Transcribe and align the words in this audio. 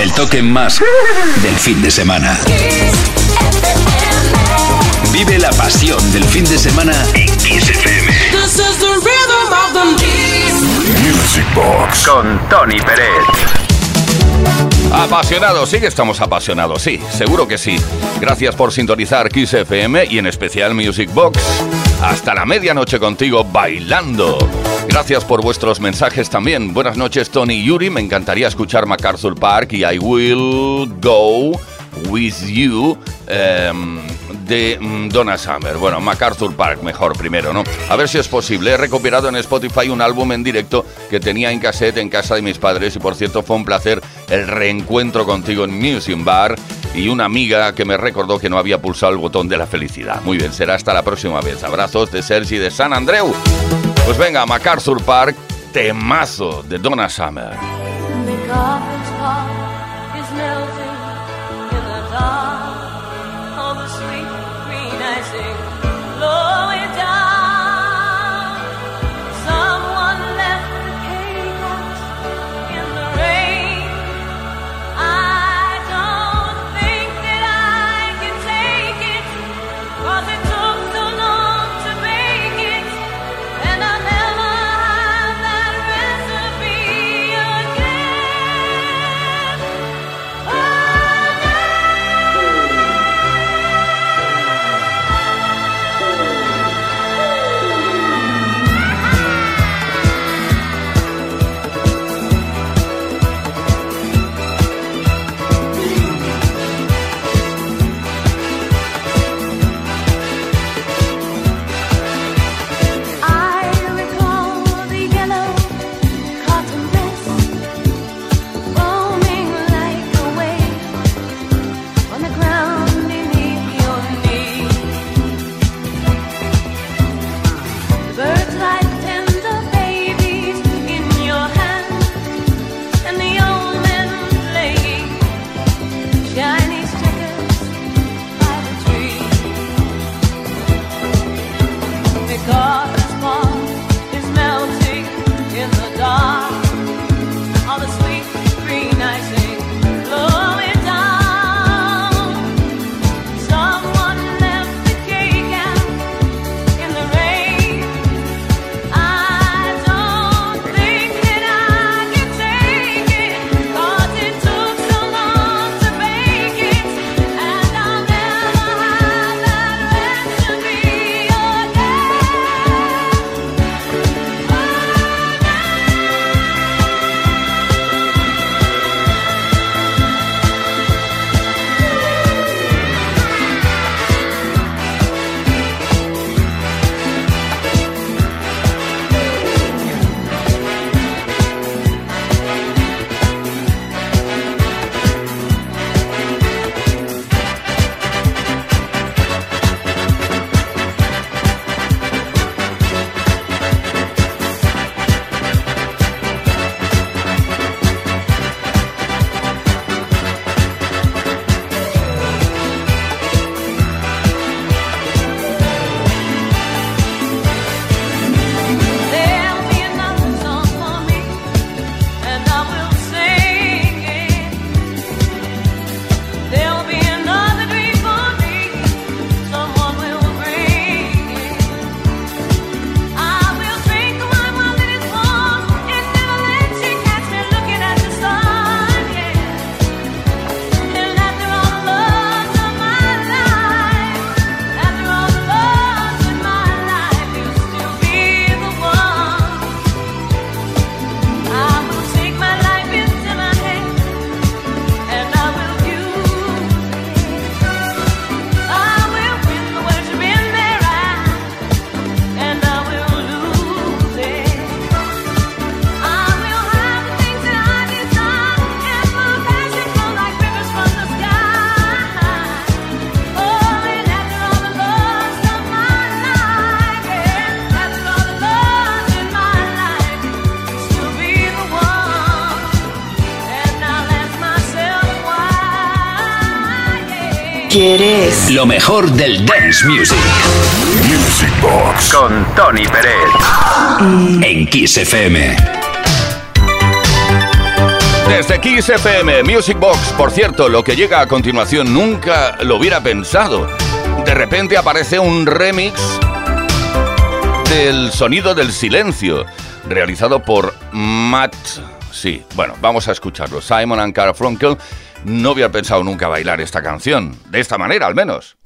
El 0.00 0.12
toque 0.12 0.42
más 0.42 0.80
del 1.42 1.54
fin 1.56 1.82
de 1.82 1.90
semana. 1.90 2.40
Vive 5.12 5.38
la 5.38 5.50
pasión 5.50 5.98
del 6.12 6.24
fin 6.24 6.42
de 6.44 6.58
semana 6.58 6.94
en 7.12 7.26
Kiss 7.36 7.68
FM. 7.68 8.10
Music 11.02 11.44
Box 11.54 12.08
con 12.08 12.48
Tony 12.48 12.80
Pérez. 12.80 13.60
Apasionados, 14.90 15.68
sí 15.68 15.80
que 15.80 15.88
estamos 15.88 16.18
apasionados, 16.22 16.80
sí, 16.80 16.98
seguro 17.10 17.46
que 17.46 17.58
sí. 17.58 17.76
Gracias 18.22 18.54
por 18.56 18.72
sintonizar 18.72 19.28
Kiss 19.28 19.52
FM 19.52 20.06
y 20.06 20.18
en 20.18 20.26
especial 20.26 20.74
Music 20.74 21.12
Box. 21.12 21.38
Hasta 22.02 22.34
la 22.34 22.46
medianoche 22.46 22.98
contigo 22.98 23.44
bailando. 23.44 24.38
Gracias 24.90 25.24
por 25.24 25.40
vuestros 25.40 25.78
mensajes 25.78 26.28
también. 26.28 26.74
Buenas 26.74 26.96
noches 26.96 27.30
Tony 27.30 27.62
Yuri, 27.62 27.90
me 27.90 28.00
encantaría 28.00 28.48
escuchar 28.48 28.86
MacArthur 28.86 29.38
Park 29.38 29.72
y 29.72 29.84
I 29.84 30.00
Will 30.00 30.92
Go 31.00 31.52
With 32.08 32.34
You. 32.48 32.98
Em, 33.28 34.00
de 34.48 34.78
mm, 34.80 35.08
Donna 35.10 35.38
Summer. 35.38 35.76
Bueno, 35.76 36.00
MacArthur 36.00 36.56
Park, 36.56 36.82
mejor 36.82 37.16
primero, 37.16 37.52
¿no? 37.52 37.62
A 37.88 37.94
ver 37.94 38.08
si 38.08 38.18
es 38.18 38.26
posible. 38.26 38.72
He 38.72 38.76
recuperado 38.76 39.28
en 39.28 39.36
Spotify 39.36 39.88
un 39.90 40.02
álbum 40.02 40.32
en 40.32 40.42
directo 40.42 40.84
que 41.08 41.20
tenía 41.20 41.52
en 41.52 41.60
cassette 41.60 41.98
en 41.98 42.08
casa 42.08 42.34
de 42.34 42.42
mis 42.42 42.58
padres 42.58 42.96
y 42.96 42.98
por 42.98 43.14
cierto 43.14 43.44
fue 43.44 43.54
un 43.54 43.64
placer 43.64 44.02
el 44.28 44.48
reencuentro 44.48 45.24
contigo 45.24 45.62
en 45.62 45.78
Museum 45.78 46.24
Bar 46.24 46.56
y 46.96 47.08
una 47.08 47.26
amiga 47.26 47.76
que 47.76 47.84
me 47.84 47.96
recordó 47.96 48.40
que 48.40 48.50
no 48.50 48.58
había 48.58 48.82
pulsado 48.82 49.12
el 49.12 49.18
botón 49.18 49.48
de 49.48 49.56
la 49.56 49.68
felicidad. 49.68 50.20
Muy 50.24 50.36
bien, 50.36 50.52
será 50.52 50.74
hasta 50.74 50.92
la 50.92 51.04
próxima 51.04 51.40
vez. 51.40 51.62
Abrazos 51.62 52.10
de 52.10 52.22
Sergi 52.22 52.58
de 52.58 52.72
San 52.72 52.92
Andreu. 52.92 53.32
Pues 54.04 54.18
venga, 54.18 54.44
MacArthur 54.46 55.02
Park, 55.04 55.36
temazo 55.72 56.62
de 56.62 56.78
Donna 56.78 57.08
Summer. 57.08 57.56
Lo 288.60 288.66
mejor 288.66 289.10
del 289.12 289.46
dance 289.46 289.86
music. 289.86 290.18
Music 291.08 291.50
Box 291.62 292.12
con 292.12 292.44
Tony 292.54 292.84
Pérez. 292.84 293.14
En 294.42 294.66
Kiss 294.66 294.98
FM. 294.98 295.56
Desde 298.28 298.60
Kiss 298.60 298.90
FM, 298.90 299.44
Music 299.44 299.78
Box, 299.78 300.12
por 300.14 300.30
cierto, 300.30 300.68
lo 300.68 300.84
que 300.84 300.94
llega 300.94 301.22
a 301.22 301.26
continuación 301.26 301.94
nunca 301.94 302.58
lo 302.62 302.76
hubiera 302.76 303.02
pensado. 303.02 303.66
De 304.26 304.34
repente 304.34 304.76
aparece 304.76 305.18
un 305.18 305.46
remix 305.46 305.98
del 307.70 308.12
sonido 308.12 308.54
del 308.54 308.72
silencio, 308.72 309.46
realizado 309.88 310.42
por 310.42 310.74
Matt. 310.92 311.54
Sí, 312.12 312.42
bueno, 312.54 312.74
vamos 312.82 313.08
a 313.08 313.12
escucharlo. 313.12 313.62
Simon 313.62 314.00
and 314.00 314.12
Carfunkel 314.12 314.76
no 315.24 315.52
hubiera 315.52 315.70
pensado 315.70 316.02
nunca 316.04 316.28
bailar 316.28 316.60
esta 316.60 316.82
canción, 316.82 317.36
de 317.50 317.60
esta 317.60 317.78
manera 317.78 318.06
al 318.06 318.14
menos. 318.14 318.56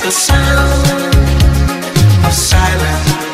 the 0.00 0.10
sound 0.10 1.14
of 2.24 2.32
silence. 2.32 3.27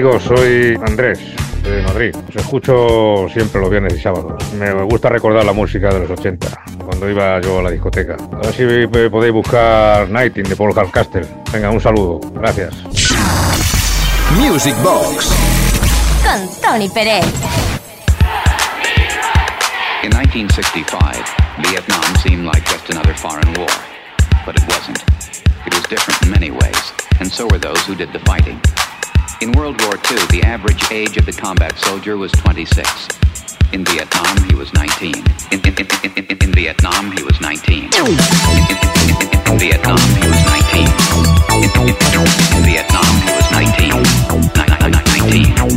Amigos, 0.00 0.22
soy 0.22 0.78
Andrés 0.86 1.18
de 1.62 1.82
Madrid. 1.82 2.16
Os 2.26 2.34
escucho 2.34 3.28
siempre 3.28 3.60
los 3.60 3.68
viernes 3.68 3.92
y 3.92 4.00
sábados. 4.00 4.42
Me 4.54 4.72
gusta 4.84 5.10
recordar 5.10 5.44
la 5.44 5.52
música 5.52 5.92
de 5.92 6.00
los 6.00 6.10
80, 6.18 6.46
cuando 6.86 7.10
iba 7.10 7.38
yo 7.42 7.58
a 7.58 7.62
la 7.64 7.70
discoteca. 7.70 8.16
A 8.32 8.36
ver 8.38 8.54
si 8.54 8.86
podéis 9.10 9.32
buscar 9.34 10.08
Nighting 10.08 10.44
de 10.44 10.56
Paul 10.56 10.72
Hardcastle. 10.72 11.26
Venga, 11.52 11.68
un 11.70 11.82
saludo. 11.82 12.18
Gracias. 12.32 12.82
Music 14.38 14.74
Box 14.82 15.28
con 16.24 16.48
Tony 16.62 16.88
Pérez. 16.88 17.26
In 20.02 20.16
1965, 20.16 21.36
Vietnam 21.58 22.16
seemed 22.22 22.46
like 22.46 22.64
just 22.64 22.88
another 22.88 23.12
foreign 23.12 23.52
war. 23.58 23.68
But 24.46 24.56
it 24.56 24.62
wasn't. 24.66 25.04
It 25.66 25.74
was 25.74 25.82
different 25.90 26.22
in 26.22 26.30
many 26.30 26.50
ways, 26.50 26.92
and 27.20 27.30
so 27.30 27.46
were 27.48 27.58
those 27.58 27.84
who 27.84 27.94
did 27.94 28.10
the 28.14 28.20
fighting. 28.20 28.58
In 29.40 29.52
World 29.52 29.80
War 29.88 29.96
II, 29.96 30.20
the 30.36 30.44
average 30.44 30.84
age 30.92 31.16
of 31.16 31.24
the 31.24 31.32
combat 31.32 31.72
soldier 31.78 32.18
was 32.18 32.30
26. 32.44 33.08
In 33.72 33.88
Vietnam, 33.88 34.36
he 34.44 34.54
was 34.54 34.68
19. 34.76 35.16
In, 35.16 35.64
in, 35.64 35.72
in, 35.80 36.26
in 36.28 36.52
Vietnam, 36.52 37.08
he 37.16 37.24
was 37.24 37.40
19. 37.40 37.88
In, 37.88 37.90
Vietnam, 39.56 39.96
he 39.96 40.28
was 40.28 40.44
19. 40.44 40.84
In, 41.56 41.72
Vietnam, 42.68 43.08
he 43.24 43.32
was 43.32 43.48
19. 43.48 43.96
19. 45.08 45.72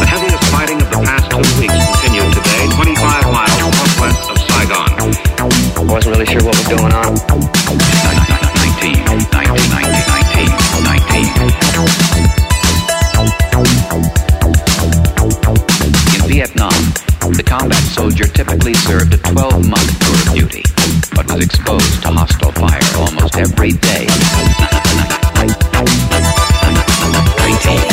The 0.00 0.08
heaviest 0.08 0.40
fighting 0.48 0.80
of 0.80 0.88
the 0.88 0.96
past 1.04 1.28
two 1.28 1.44
weeks 1.60 1.76
continued 2.00 2.32
today, 2.32 2.72
25 2.72 3.36
miles 3.36 3.52
northwest 3.60 4.32
of 4.32 4.40
Saigon. 4.48 5.12
I 5.76 5.84
wasn't 5.92 6.16
really 6.16 6.24
sure 6.24 6.40
what 6.40 6.56
was 6.56 6.68
going 6.72 6.96
on. 6.96 7.20
19. 8.80 8.96
19. 9.28 9.60
19. 9.60 10.48
19. 10.88 12.51
In 13.52 13.64
Vietnam, 16.26 16.72
the 17.36 17.42
combat 17.44 17.82
soldier 17.82 18.24
typically 18.24 18.72
served 18.72 19.12
a 19.12 19.18
12-month 19.18 20.00
tour 20.00 20.14
of 20.14 20.32
duty, 20.34 20.62
but 21.14 21.30
was 21.30 21.44
exposed 21.44 22.02
to 22.02 22.08
hostile 22.08 22.52
fire 22.52 22.80
almost 22.96 23.36
every 23.36 23.72
day. 23.72 24.06
19. 27.64 27.91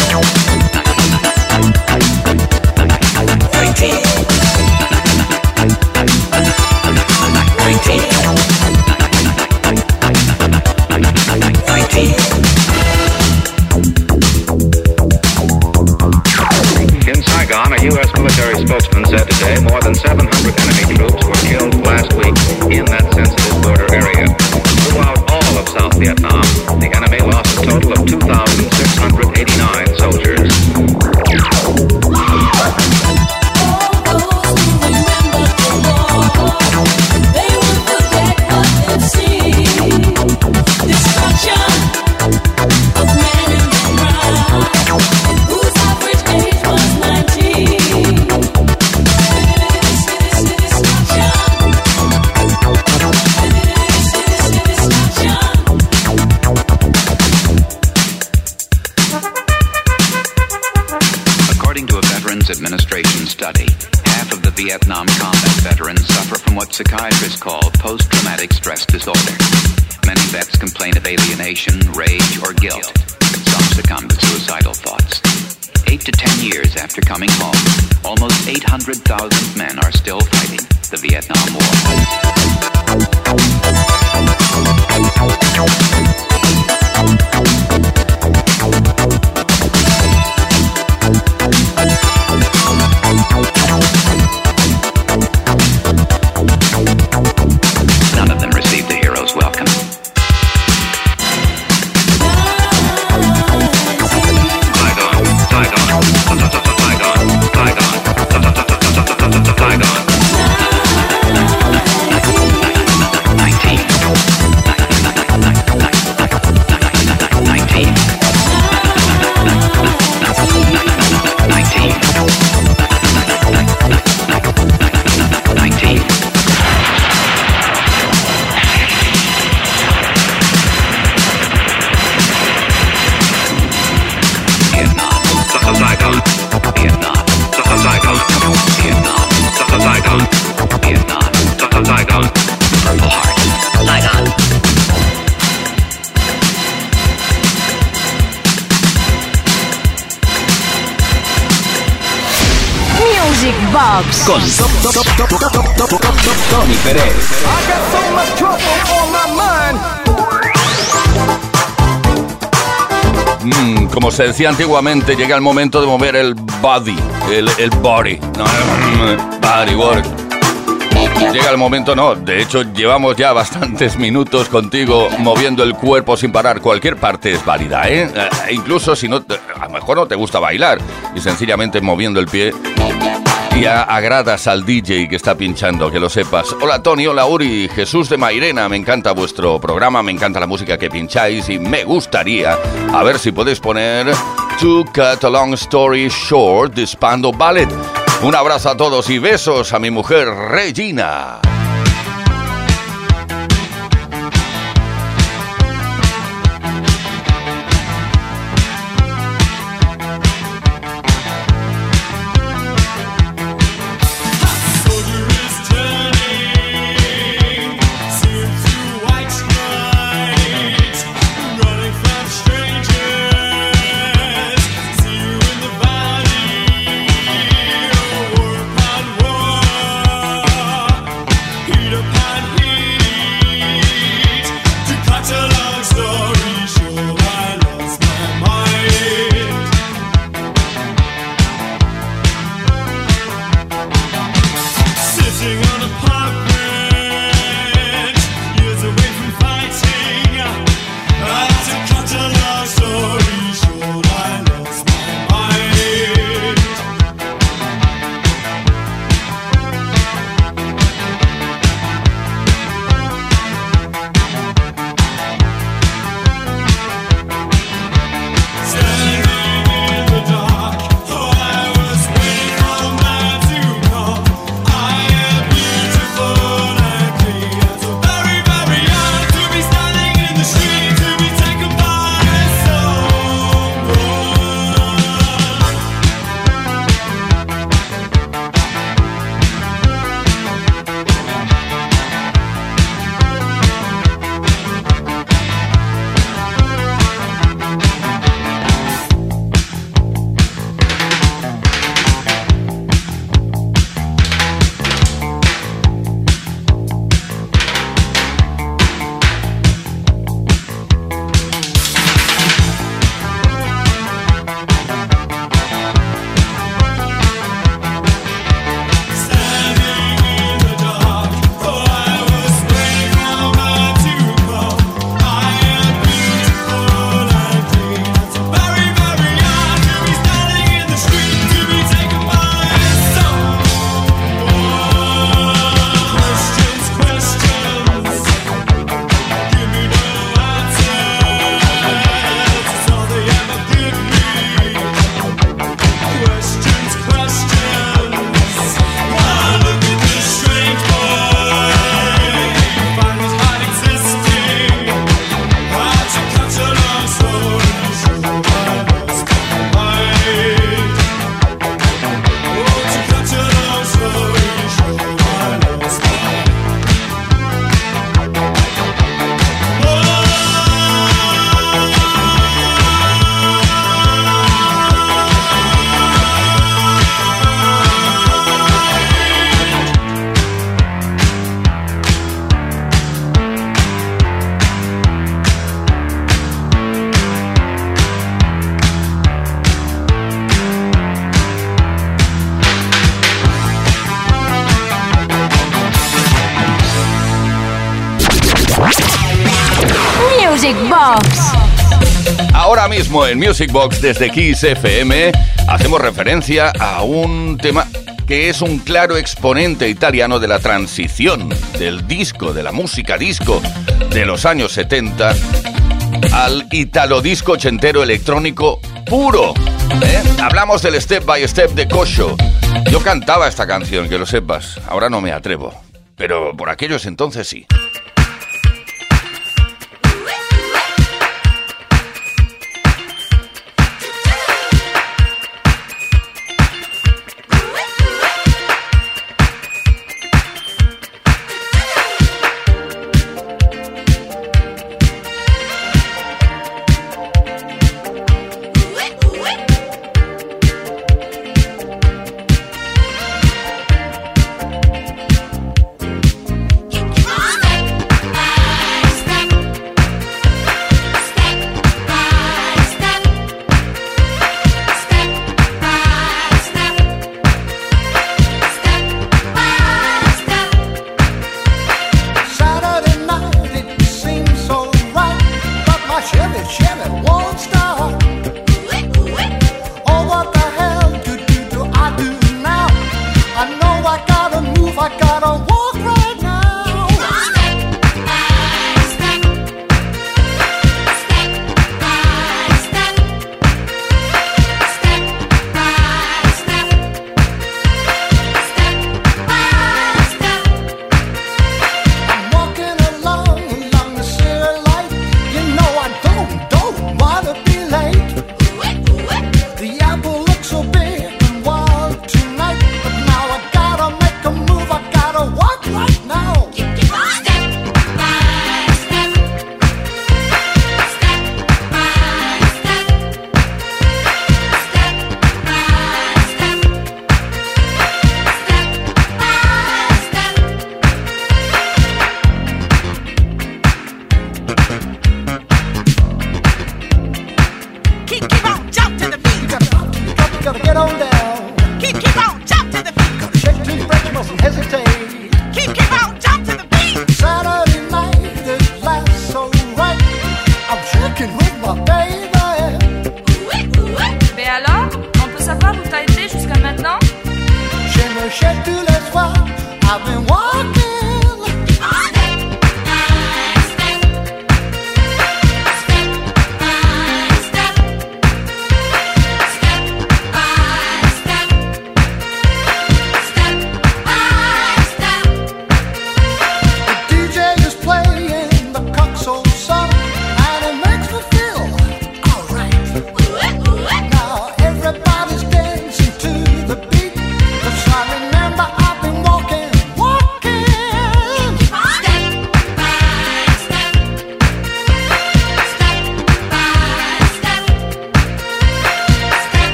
Con 154.29 154.41
Tony 156.51 156.75
Pérez. 156.83 157.15
Mm, 163.43 163.85
como 163.87 164.11
se 164.11 164.23
decía 164.27 164.49
antiguamente, 164.49 165.15
llega 165.15 165.35
el 165.35 165.41
momento 165.41 165.79
de 165.81 165.87
mover 165.87 166.15
el 166.15 166.33
body, 166.61 166.97
el, 167.31 167.49
el 167.57 167.69
body, 167.81 168.19
no, 168.37 168.43
mm, 168.45 169.41
body 169.41 169.75
work. 169.75 170.05
Llega 171.31 171.49
el 171.51 171.57
momento, 171.57 171.95
no, 171.95 172.15
de 172.15 172.41
hecho 172.41 172.63
llevamos 172.73 173.15
ya 173.15 173.31
bastantes 173.33 173.97
minutos 173.97 174.49
contigo 174.49 175.09
moviendo 175.19 175.63
el 175.63 175.73
cuerpo 175.75 176.17
sin 176.17 176.31
parar. 176.31 176.59
Cualquier 176.59 176.97
parte 176.97 177.31
es 177.31 177.45
válida, 177.45 177.87
¿eh? 177.87 178.09
Eh, 178.13 178.29
incluso 178.51 178.95
si 178.95 179.07
no, 179.07 179.21
te- 179.21 179.39
a 179.59 179.65
lo 179.65 179.69
mejor 179.69 179.97
no 179.97 180.05
te 180.07 180.15
gusta 180.15 180.39
bailar 180.39 180.79
y 181.15 181.21
sencillamente 181.21 181.81
moviendo 181.81 182.19
el 182.19 182.27
pie 182.27 182.53
y 183.55 183.65
a- 183.65 183.83
agradas 183.83 184.47
al 184.47 184.65
DJ 184.65 185.07
que 185.09 185.15
está 185.15 185.35
pinchando, 185.35 185.91
que 185.91 185.99
lo 185.99 186.09
sepas. 186.09 186.55
Hola 186.61 186.81
Tony, 186.81 187.07
hola 187.07 187.25
Uri, 187.25 187.69
Jesús 187.73 188.09
de 188.09 188.17
Mairena, 188.17 188.69
me 188.69 188.77
encanta 188.77 189.11
vuestro 189.11 189.59
programa, 189.59 190.01
me 190.03 190.11
encanta 190.11 190.39
la 190.39 190.47
música 190.47 190.77
que 190.77 190.89
pincháis 190.89 191.49
y 191.49 191.59
me 191.59 191.83
gustaría 191.83 192.57
a 192.93 193.03
ver 193.03 193.19
si 193.19 193.31
podéis 193.31 193.59
poner 193.59 194.07
To 194.59 194.85
Cut 194.85 195.23
a 195.23 195.29
Long 195.29 195.53
Story 195.55 196.07
Short 196.09 196.73
de 196.73 196.85
Spando 196.87 197.31
Ballet. 197.31 197.69
Un 198.21 198.35
abrazo 198.35 198.69
a 198.69 198.77
todos 198.77 199.09
y 199.09 199.17
besos 199.19 199.73
a 199.73 199.79
mi 199.79 199.89
mujer 199.91 200.27
Regina. 200.29 201.39
Music 400.41 400.75
Box. 400.89 401.53
Ahora 402.53 402.87
mismo 402.87 403.25
en 403.27 403.37
Music 403.37 403.71
Box 403.71 404.01
desde 404.01 404.29
Kiss 404.31 404.63
FM 404.63 405.31
hacemos 405.67 406.01
referencia 406.01 406.71
a 406.79 407.03
un 407.03 407.57
tema 407.61 407.85
que 408.27 408.49
es 408.49 408.61
un 408.61 408.79
claro 408.79 409.17
exponente 409.17 409.89
italiano 409.89 410.39
de 410.39 410.47
la 410.47 410.59
transición 410.59 411.49
del 411.77 412.07
disco, 412.07 412.53
de 412.53 412.63
la 412.63 412.71
música 412.71 413.17
disco 413.17 413.61
de 414.09 414.25
los 414.25 414.45
años 414.45 414.71
70 414.71 415.35
al 416.33 416.67
italo 416.71 417.21
disco 417.21 417.53
ochentero 417.53 418.01
electrónico 418.01 418.79
puro. 419.05 419.53
¿eh? 420.03 420.23
Hablamos 420.41 420.81
del 420.81 420.99
Step 421.01 421.25
by 421.25 421.47
Step 421.47 421.71
de 421.71 421.87
Kosho. 421.87 422.35
Yo 422.91 423.01
cantaba 423.01 423.47
esta 423.47 423.67
canción, 423.67 424.09
que 424.09 424.17
lo 424.17 424.25
sepas. 424.25 424.79
Ahora 424.87 425.09
no 425.09 425.21
me 425.21 425.31
atrevo. 425.31 425.73
Pero 426.15 426.55
por 426.57 426.69
aquellos 426.69 427.05
entonces 427.05 427.47
sí. 427.47 427.65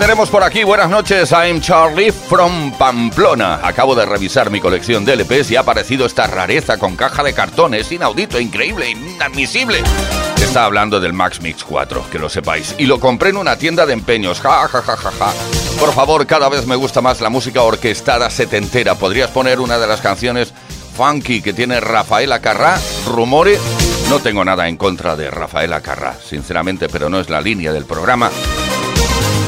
Tenemos 0.00 0.30
por 0.30 0.42
aquí. 0.42 0.64
Buenas 0.64 0.88
noches, 0.88 1.30
I'm 1.30 1.60
Charlie 1.60 2.10
from 2.10 2.72
Pamplona. 2.72 3.60
Acabo 3.62 3.94
de 3.94 4.06
revisar 4.06 4.50
mi 4.50 4.58
colección 4.58 5.04
de 5.04 5.14
LPs 5.14 5.50
y 5.50 5.56
ha 5.56 5.60
aparecido 5.60 6.06
esta 6.06 6.26
rareza 6.26 6.78
con 6.78 6.96
caja 6.96 7.22
de 7.22 7.34
cartones, 7.34 7.92
inaudito, 7.92 8.40
increíble, 8.40 8.88
inadmisible. 8.88 9.82
Está 10.36 10.64
hablando 10.64 11.00
del 11.00 11.12
Max 11.12 11.42
Mix 11.42 11.62
4, 11.64 12.06
que 12.10 12.18
lo 12.18 12.30
sepáis. 12.30 12.74
Y 12.78 12.86
lo 12.86 12.98
compré 12.98 13.28
en 13.28 13.36
una 13.36 13.56
tienda 13.56 13.84
de 13.84 13.92
empeños. 13.92 14.40
Ja, 14.40 14.66
ja, 14.68 14.80
ja, 14.80 14.96
ja, 14.96 15.10
ja. 15.10 15.32
Por 15.78 15.92
favor, 15.92 16.26
cada 16.26 16.48
vez 16.48 16.66
me 16.66 16.76
gusta 16.76 17.02
más 17.02 17.20
la 17.20 17.28
música 17.28 17.62
orquestada 17.62 18.30
setentera. 18.30 18.94
¿Podrías 18.94 19.30
poner 19.30 19.60
una 19.60 19.78
de 19.78 19.86
las 19.86 20.00
canciones 20.00 20.54
funky 20.96 21.42
que 21.42 21.52
tiene 21.52 21.78
Rafaela 21.78 22.40
Carrá, 22.40 22.78
Rumore. 23.06 23.58
No 24.08 24.18
tengo 24.20 24.44
nada 24.44 24.66
en 24.66 24.76
contra 24.76 25.14
de 25.14 25.30
Rafaela 25.30 25.82
Carrá, 25.82 26.14
sinceramente, 26.14 26.88
pero 26.88 27.10
no 27.10 27.20
es 27.20 27.28
la 27.28 27.40
línea 27.40 27.72
del 27.72 27.84
programa. 27.84 28.30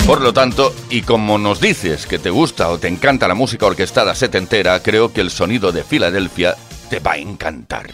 Por 0.07 0.21
lo 0.21 0.33
tanto, 0.33 0.75
y 0.91 1.03
como 1.03 1.39
nos 1.39 1.61
dices 1.61 2.07
que 2.07 2.19
te 2.19 2.31
gusta 2.31 2.69
o 2.71 2.79
te 2.79 2.89
encanta 2.89 3.29
la 3.29 3.35
música 3.35 3.67
orquestada 3.67 4.15
setentera, 4.17 4.83
creo 4.83 5.13
que 5.13 5.21
el 5.21 5.31
sonido 5.31 5.71
de 5.71 5.85
Filadelfia 5.85 6.57
te 6.91 6.99
va 6.99 7.13
a 7.13 7.19
encantar. 7.19 7.89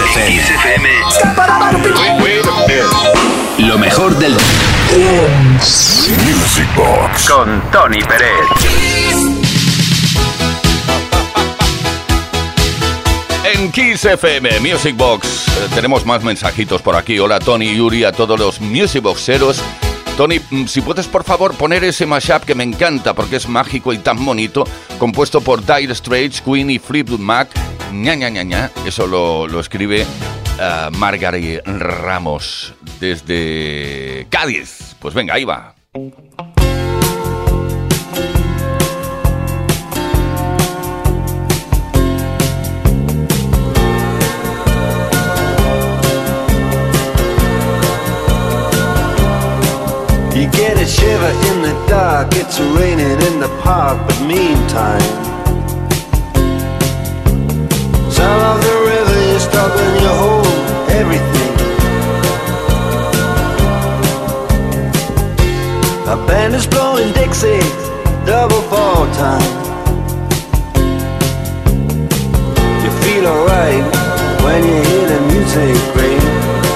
XFM. 0.00 0.88
Lo 3.58 3.78
mejor 3.78 4.16
del 4.16 4.32
Music 6.24 6.74
Box 6.74 7.28
con 7.28 7.62
Tony 7.70 8.00
Pérez. 8.00 8.30
En 13.44 13.70
Kiss 13.70 14.06
FM 14.06 14.60
Music 14.60 14.96
Box 14.96 15.48
eh, 15.48 15.68
tenemos 15.74 16.06
más 16.06 16.24
mensajitos 16.24 16.80
por 16.80 16.96
aquí. 16.96 17.18
Hola 17.18 17.38
Tony 17.38 17.76
Yuri 17.76 18.04
a 18.04 18.12
todos 18.12 18.40
los 18.40 18.60
Music 18.60 19.02
Boxeros. 19.02 19.62
Tony, 20.16 20.40
mm, 20.50 20.66
si 20.66 20.80
puedes 20.80 21.06
por 21.06 21.24
favor 21.24 21.54
poner 21.54 21.84
ese 21.84 22.06
mashup 22.06 22.44
que 22.44 22.54
me 22.54 22.64
encanta 22.64 23.12
porque 23.14 23.36
es 23.36 23.48
mágico 23.48 23.92
y 23.92 23.98
tan 23.98 24.24
bonito, 24.24 24.64
compuesto 24.98 25.42
por 25.42 25.64
Dire 25.64 25.94
Straits, 25.94 26.40
Queen 26.40 26.70
y 26.70 26.78
Fleetwood 26.78 27.20
Mac, 27.20 27.48
ña, 27.92 28.14
ña, 28.14 28.28
ña, 28.30 28.42
ña. 28.42 28.70
Eso 28.86 29.06
lo, 29.06 29.46
lo 29.46 29.60
escribe 29.60 30.04
uh, 30.04 30.96
Margaret 30.96 31.62
Ramos 31.66 32.74
desde 32.98 34.26
Cádiz. 34.30 34.96
Pues 35.00 35.14
venga, 35.14 35.34
ahí 35.34 35.44
va. 35.44 35.74
Sound 58.20 58.42
of 58.52 58.58
the 58.68 58.76
river 58.92 59.18
is 59.34 59.42
stopping 59.50 59.92
you 60.02 60.12
hold 60.22 60.56
everything. 61.00 61.52
A 66.14 66.16
band 66.28 66.52
is 66.54 66.66
blowing 66.66 67.12
Dixie, 67.18 67.64
double 68.32 68.62
fall 68.70 69.04
time. 69.24 69.52
You 72.82 72.90
feel 73.02 73.24
alright 73.34 73.84
when 74.44 74.60
you 74.70 74.78
hear 74.88 75.06
the 75.12 75.20
music 75.32 75.80
ring. 75.98 76.69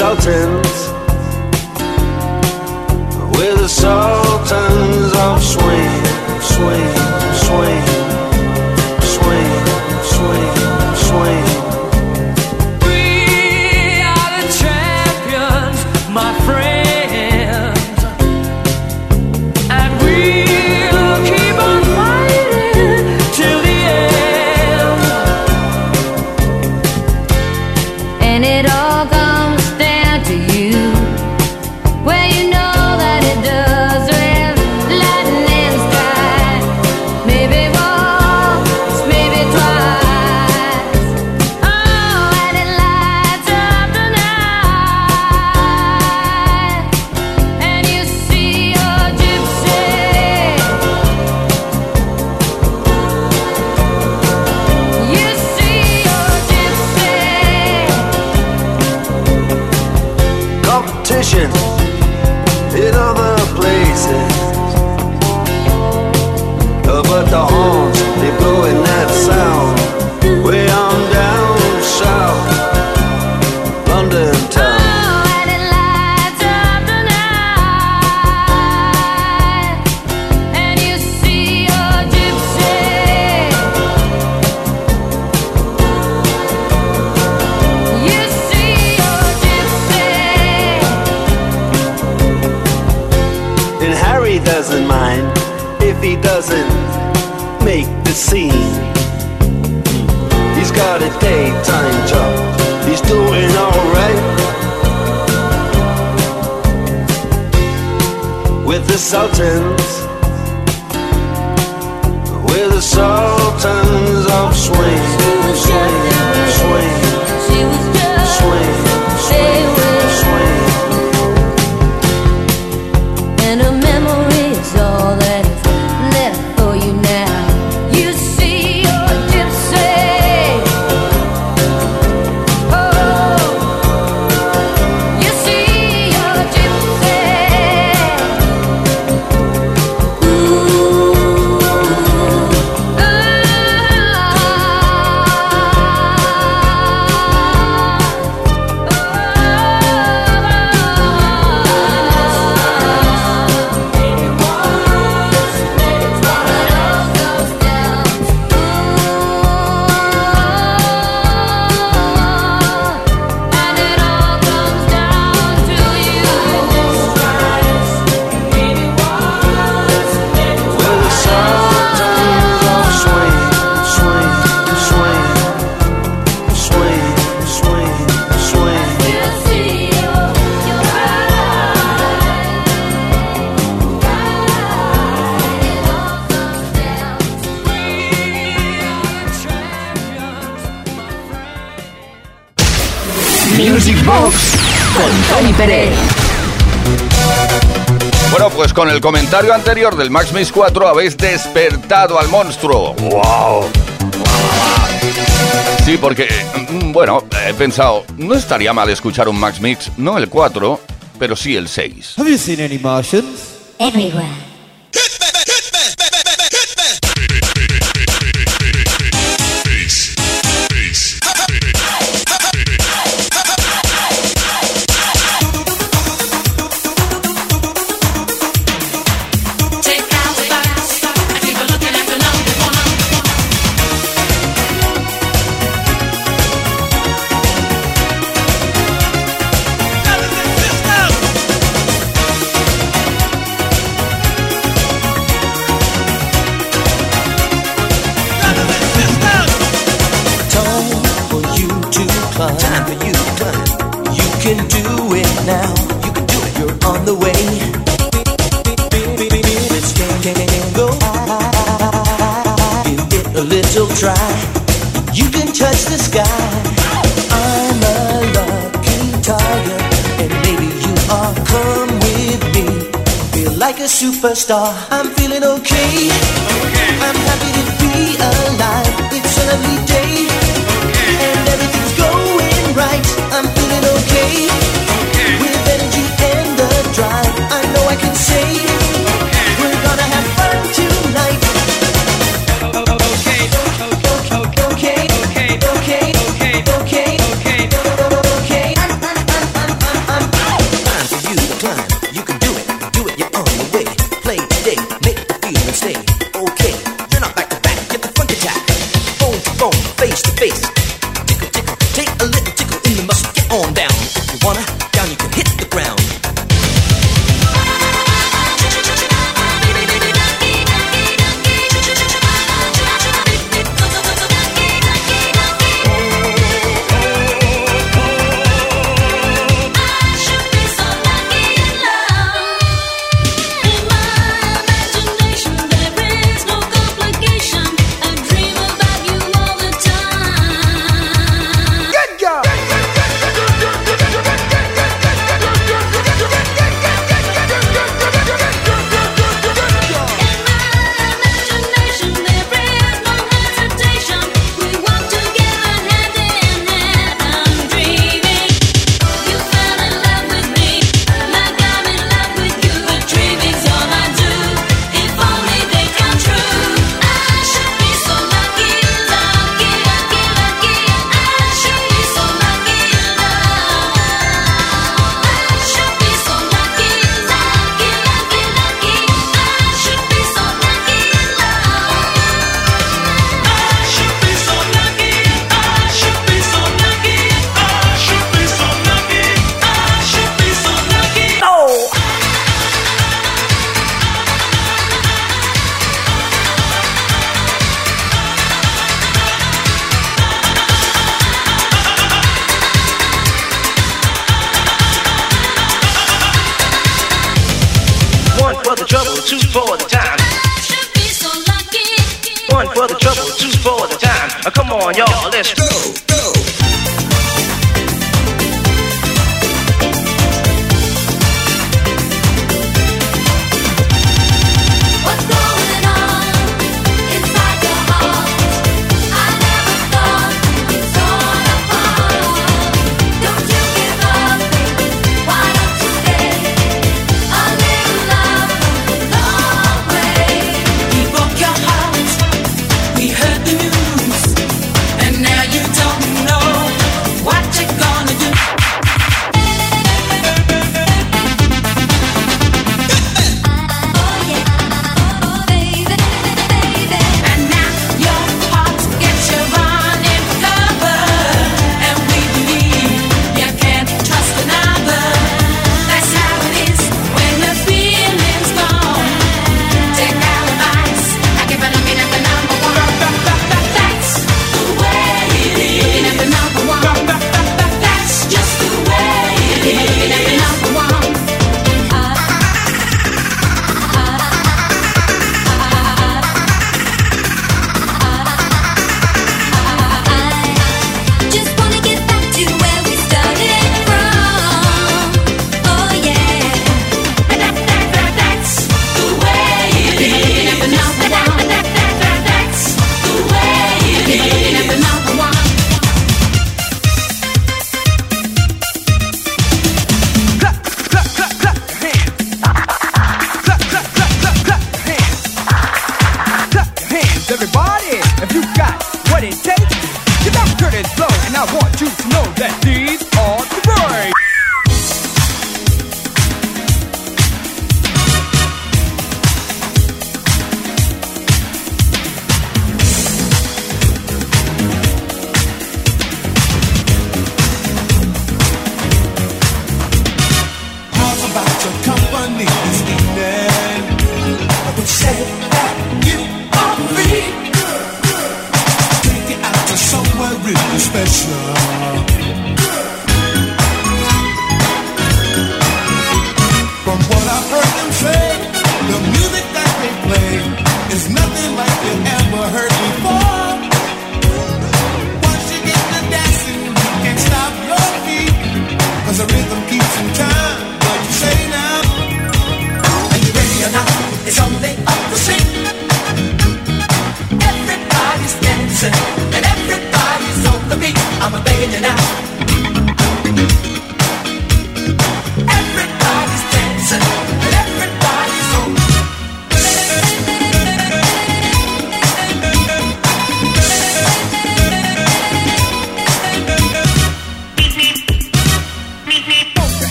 Love. 0.00 0.16
with 3.36 3.58
the 3.58 3.68
Sultans, 3.68 4.09
With 109.12 110.09
el 199.00 199.02
comentario 199.02 199.54
anterior 199.54 199.96
del 199.96 200.10
Max 200.10 200.30
Mix 200.30 200.52
4 200.52 200.86
habéis 200.86 201.16
despertado 201.16 202.20
al 202.20 202.28
monstruo. 202.28 202.92
¡Wow! 202.96 203.64
Sí, 205.86 205.96
porque, 205.96 206.28
mm, 206.68 206.92
bueno, 206.92 207.24
he 207.48 207.54
pensado, 207.54 208.04
no 208.18 208.34
estaría 208.34 208.74
mal 208.74 208.90
escuchar 208.90 209.26
un 209.30 209.40
Max 209.40 209.58
Mix, 209.58 209.90
no 209.96 210.18
el 210.18 210.28
4, 210.28 210.78
pero 211.18 211.34
sí 211.34 211.56
el 211.56 211.68
6. 211.68 212.18
Have 212.18 212.30
you 212.30 212.36
seen 212.36 212.60
any 212.60 212.78
Martians? 212.78 213.56
Everywhere. 213.78 214.49
A 263.40 263.44
little 263.44 263.86
try. 263.96 264.28
You 265.14 265.30
can 265.30 265.46
touch 265.46 265.80
the 265.88 265.96
sky. 265.96 266.40
I'm 267.32 267.80
a 267.80 267.98
lucky 268.36 269.00
tiger, 269.24 269.80
and 270.20 270.30
maybe 270.44 270.68
you 270.84 270.94
are. 271.08 271.32
Come 271.48 271.92
with 272.04 272.42
me. 272.54 272.66
Feel 273.32 273.52
like 273.56 273.78
a 273.80 273.88
superstar. 273.88 274.68
I'm 274.90 275.08
feeling 275.16 275.42
okay. 275.56 276.12
okay. 276.68 276.90
I'm 277.06 277.18
happy 277.28 277.50
to 277.58 277.64
be 277.80 277.94
alive. 278.30 278.94
It's 279.16 279.34
a 279.40 279.44
lovely 279.50 279.78
day. 279.88 280.12
okay. 280.84 281.26
And 281.26 281.40
everything's 281.48 281.94
going 281.96 282.76
right. 282.76 283.29
Two 409.30 409.38
for 409.38 409.76
the 409.76 409.84
time. 409.84 410.18
One 412.48 412.66
for 412.74 412.88
the 412.88 412.96
trouble, 412.98 413.30
two 413.38 413.48
for 413.58 413.86
the 413.86 413.94
time. 413.94 414.42
Uh, 414.44 414.50
come 414.50 414.72
on, 414.72 414.96
y'all, 414.96 415.30
let's 415.30 415.54
go. 415.54 416.09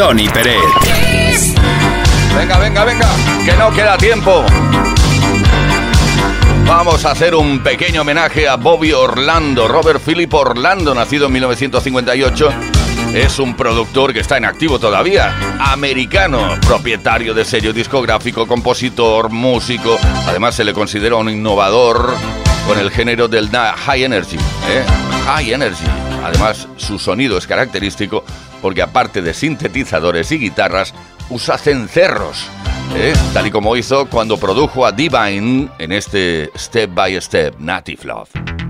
Tony 0.00 0.26
Pérez. 0.30 0.56
Venga, 2.34 2.56
venga, 2.56 2.84
venga, 2.86 3.06
que 3.44 3.52
no 3.52 3.70
queda 3.70 3.98
tiempo. 3.98 4.42
Vamos 6.66 7.04
a 7.04 7.10
hacer 7.10 7.34
un 7.34 7.62
pequeño 7.62 8.00
homenaje 8.00 8.48
a 8.48 8.56
Bobby 8.56 8.94
Orlando, 8.94 9.68
Robert 9.68 10.00
Philip 10.02 10.32
Orlando, 10.32 10.94
nacido 10.94 11.26
en 11.26 11.32
1958. 11.32 12.48
Es 13.12 13.38
un 13.38 13.54
productor 13.54 14.14
que 14.14 14.20
está 14.20 14.38
en 14.38 14.46
activo 14.46 14.78
todavía, 14.78 15.36
americano, 15.58 16.56
propietario 16.66 17.34
de 17.34 17.44
sello 17.44 17.74
discográfico, 17.74 18.46
compositor, 18.46 19.28
músico. 19.28 19.98
Además 20.26 20.54
se 20.54 20.64
le 20.64 20.72
considera 20.72 21.16
un 21.16 21.28
innovador 21.28 22.14
con 22.66 22.78
el 22.78 22.90
género 22.90 23.28
del 23.28 23.50
high 23.50 24.04
energy. 24.04 24.38
¿eh? 24.66 24.82
High 25.26 25.52
energy. 25.52 25.84
Además 26.24 26.68
su 26.78 26.98
sonido 26.98 27.36
es 27.36 27.46
característico 27.46 28.24
porque 28.60 28.82
aparte 28.82 29.22
de 29.22 29.34
sintetizadores 29.34 30.30
y 30.32 30.38
guitarras, 30.38 30.94
usa 31.30 31.58
cencerros, 31.58 32.48
¿eh? 32.96 33.12
tal 33.32 33.46
y 33.46 33.50
como 33.50 33.76
hizo 33.76 34.06
cuando 34.06 34.36
produjo 34.36 34.84
a 34.84 34.92
Divine 34.92 35.68
en 35.78 35.92
este 35.92 36.50
Step 36.56 36.92
by 36.94 37.20
Step 37.20 37.58
Native 37.58 38.04
Love. 38.04 38.69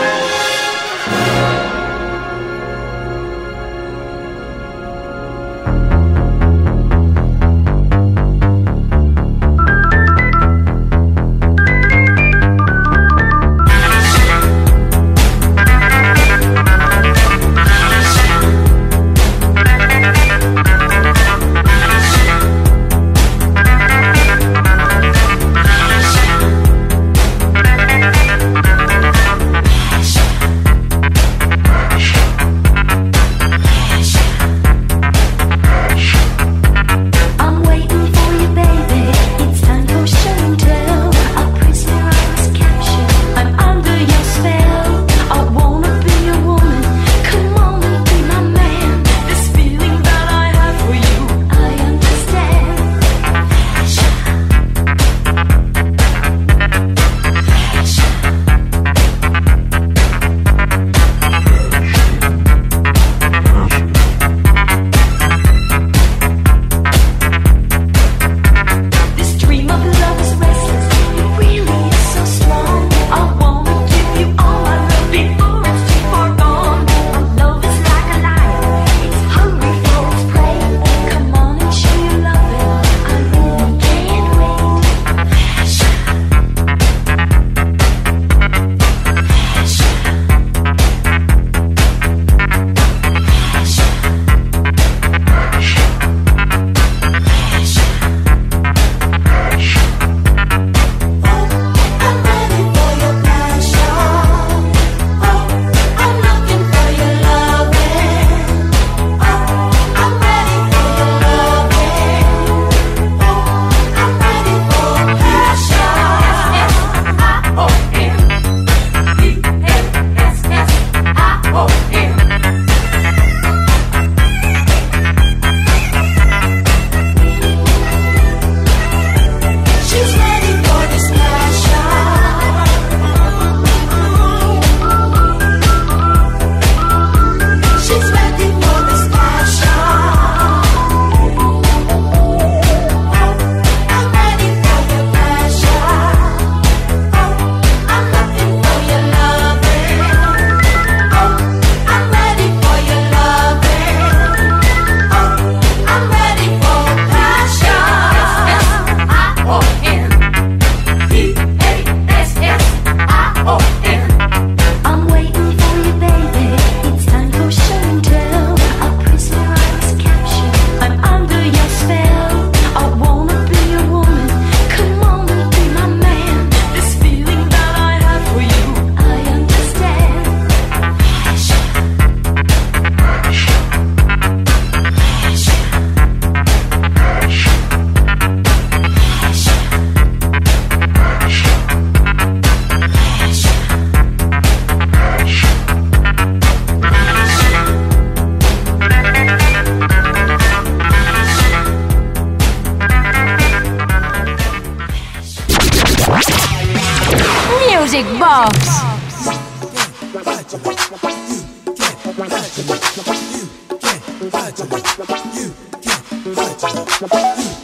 You 208.31 208.37
can 208.37 210.23
fight 210.23 210.51
your 210.53 210.61
fight. 210.61 210.79
You 210.87 211.43
can 211.75 212.15
fight 212.15 212.55
your 212.55 213.03
fight. 213.03 213.23
You 213.29 213.49
can 213.75 214.31
fight 214.31 214.57
your 214.57 214.67
fight. 214.67 215.25
You 215.35 215.51
can 215.81 215.99
fight 216.35 216.63
your 216.63 217.09
drops. 217.09 217.60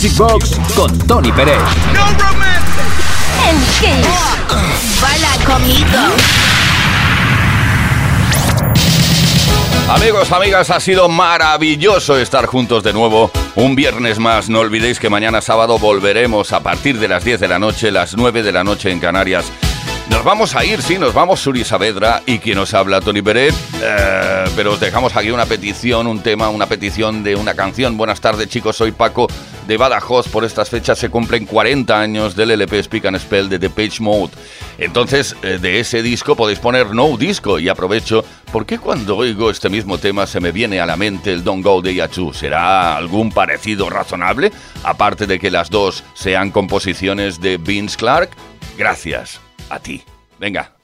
Music 0.00 0.16
Box 0.16 0.60
con 0.76 0.96
Tony 1.08 1.32
Pérez. 1.32 1.58
Conmigo. 5.44 5.86
Amigos, 9.88 10.30
amigas, 10.30 10.70
ha 10.70 10.78
sido 10.78 11.08
maravilloso 11.08 12.16
estar 12.16 12.46
juntos 12.46 12.84
de 12.84 12.92
nuevo 12.92 13.32
un 13.56 13.74
viernes 13.74 14.20
más. 14.20 14.48
No 14.48 14.60
olvidéis 14.60 15.00
que 15.00 15.10
mañana 15.10 15.40
sábado 15.40 15.80
volveremos 15.80 16.52
a 16.52 16.62
partir 16.62 17.00
de 17.00 17.08
las 17.08 17.24
10 17.24 17.40
de 17.40 17.48
la 17.48 17.58
noche, 17.58 17.90
las 17.90 18.16
9 18.16 18.44
de 18.44 18.52
la 18.52 18.62
noche 18.62 18.92
en 18.92 19.00
Canarias. 19.00 19.50
Nos 20.10 20.24
vamos 20.24 20.56
a 20.56 20.64
ir, 20.64 20.80
sí, 20.82 20.98
nos 20.98 21.12
vamos 21.12 21.40
Suri 21.40 21.64
Saavedra 21.64 22.22
y 22.26 22.38
quien 22.38 22.56
nos 22.56 22.72
habla, 22.72 23.00
Tony 23.00 23.20
Peret. 23.20 23.54
Eh, 23.82 24.44
pero 24.56 24.72
os 24.72 24.80
dejamos 24.80 25.14
aquí 25.14 25.30
una 25.30 25.46
petición, 25.46 26.06
un 26.06 26.22
tema, 26.22 26.48
una 26.48 26.66
petición 26.66 27.22
de 27.22 27.36
una 27.36 27.54
canción. 27.54 27.96
Buenas 27.96 28.20
tardes, 28.20 28.48
chicos, 28.48 28.76
soy 28.76 28.92
Paco 28.92 29.28
de 29.66 29.76
Badajoz. 29.76 30.28
Por 30.28 30.44
estas 30.44 30.70
fechas 30.70 30.98
se 30.98 31.10
cumplen 31.10 31.44
40 31.44 32.00
años 32.00 32.34
del 32.34 32.50
LP 32.52 32.82
Speak 32.82 33.04
and 33.04 33.18
Spell 33.18 33.48
de 33.48 33.58
The 33.58 33.70
Page 33.70 34.00
Mode. 34.00 34.32
Entonces, 34.78 35.36
eh, 35.42 35.58
de 35.60 35.78
ese 35.78 36.02
disco 36.02 36.34
podéis 36.34 36.58
poner 36.58 36.94
No 36.94 37.16
Disco 37.16 37.58
y 37.58 37.68
aprovecho 37.68 38.24
porque 38.50 38.78
cuando 38.78 39.16
oigo 39.16 39.50
este 39.50 39.68
mismo 39.68 39.98
tema 39.98 40.26
se 40.26 40.40
me 40.40 40.52
viene 40.52 40.80
a 40.80 40.86
la 40.86 40.96
mente 40.96 41.32
el 41.32 41.44
Don't 41.44 41.64
Go 41.64 41.82
de 41.82 41.94
Yachu. 41.94 42.32
¿Será 42.32 42.96
algún 42.96 43.30
parecido 43.30 43.90
razonable? 43.90 44.52
Aparte 44.84 45.26
de 45.26 45.38
que 45.38 45.50
las 45.50 45.68
dos 45.68 46.02
sean 46.14 46.50
composiciones 46.50 47.40
de 47.40 47.58
Vince 47.58 47.96
Clark. 47.96 48.30
Gracias 48.76 49.40
a 49.68 49.78
ti. 49.78 50.02
Venga. 50.38 50.77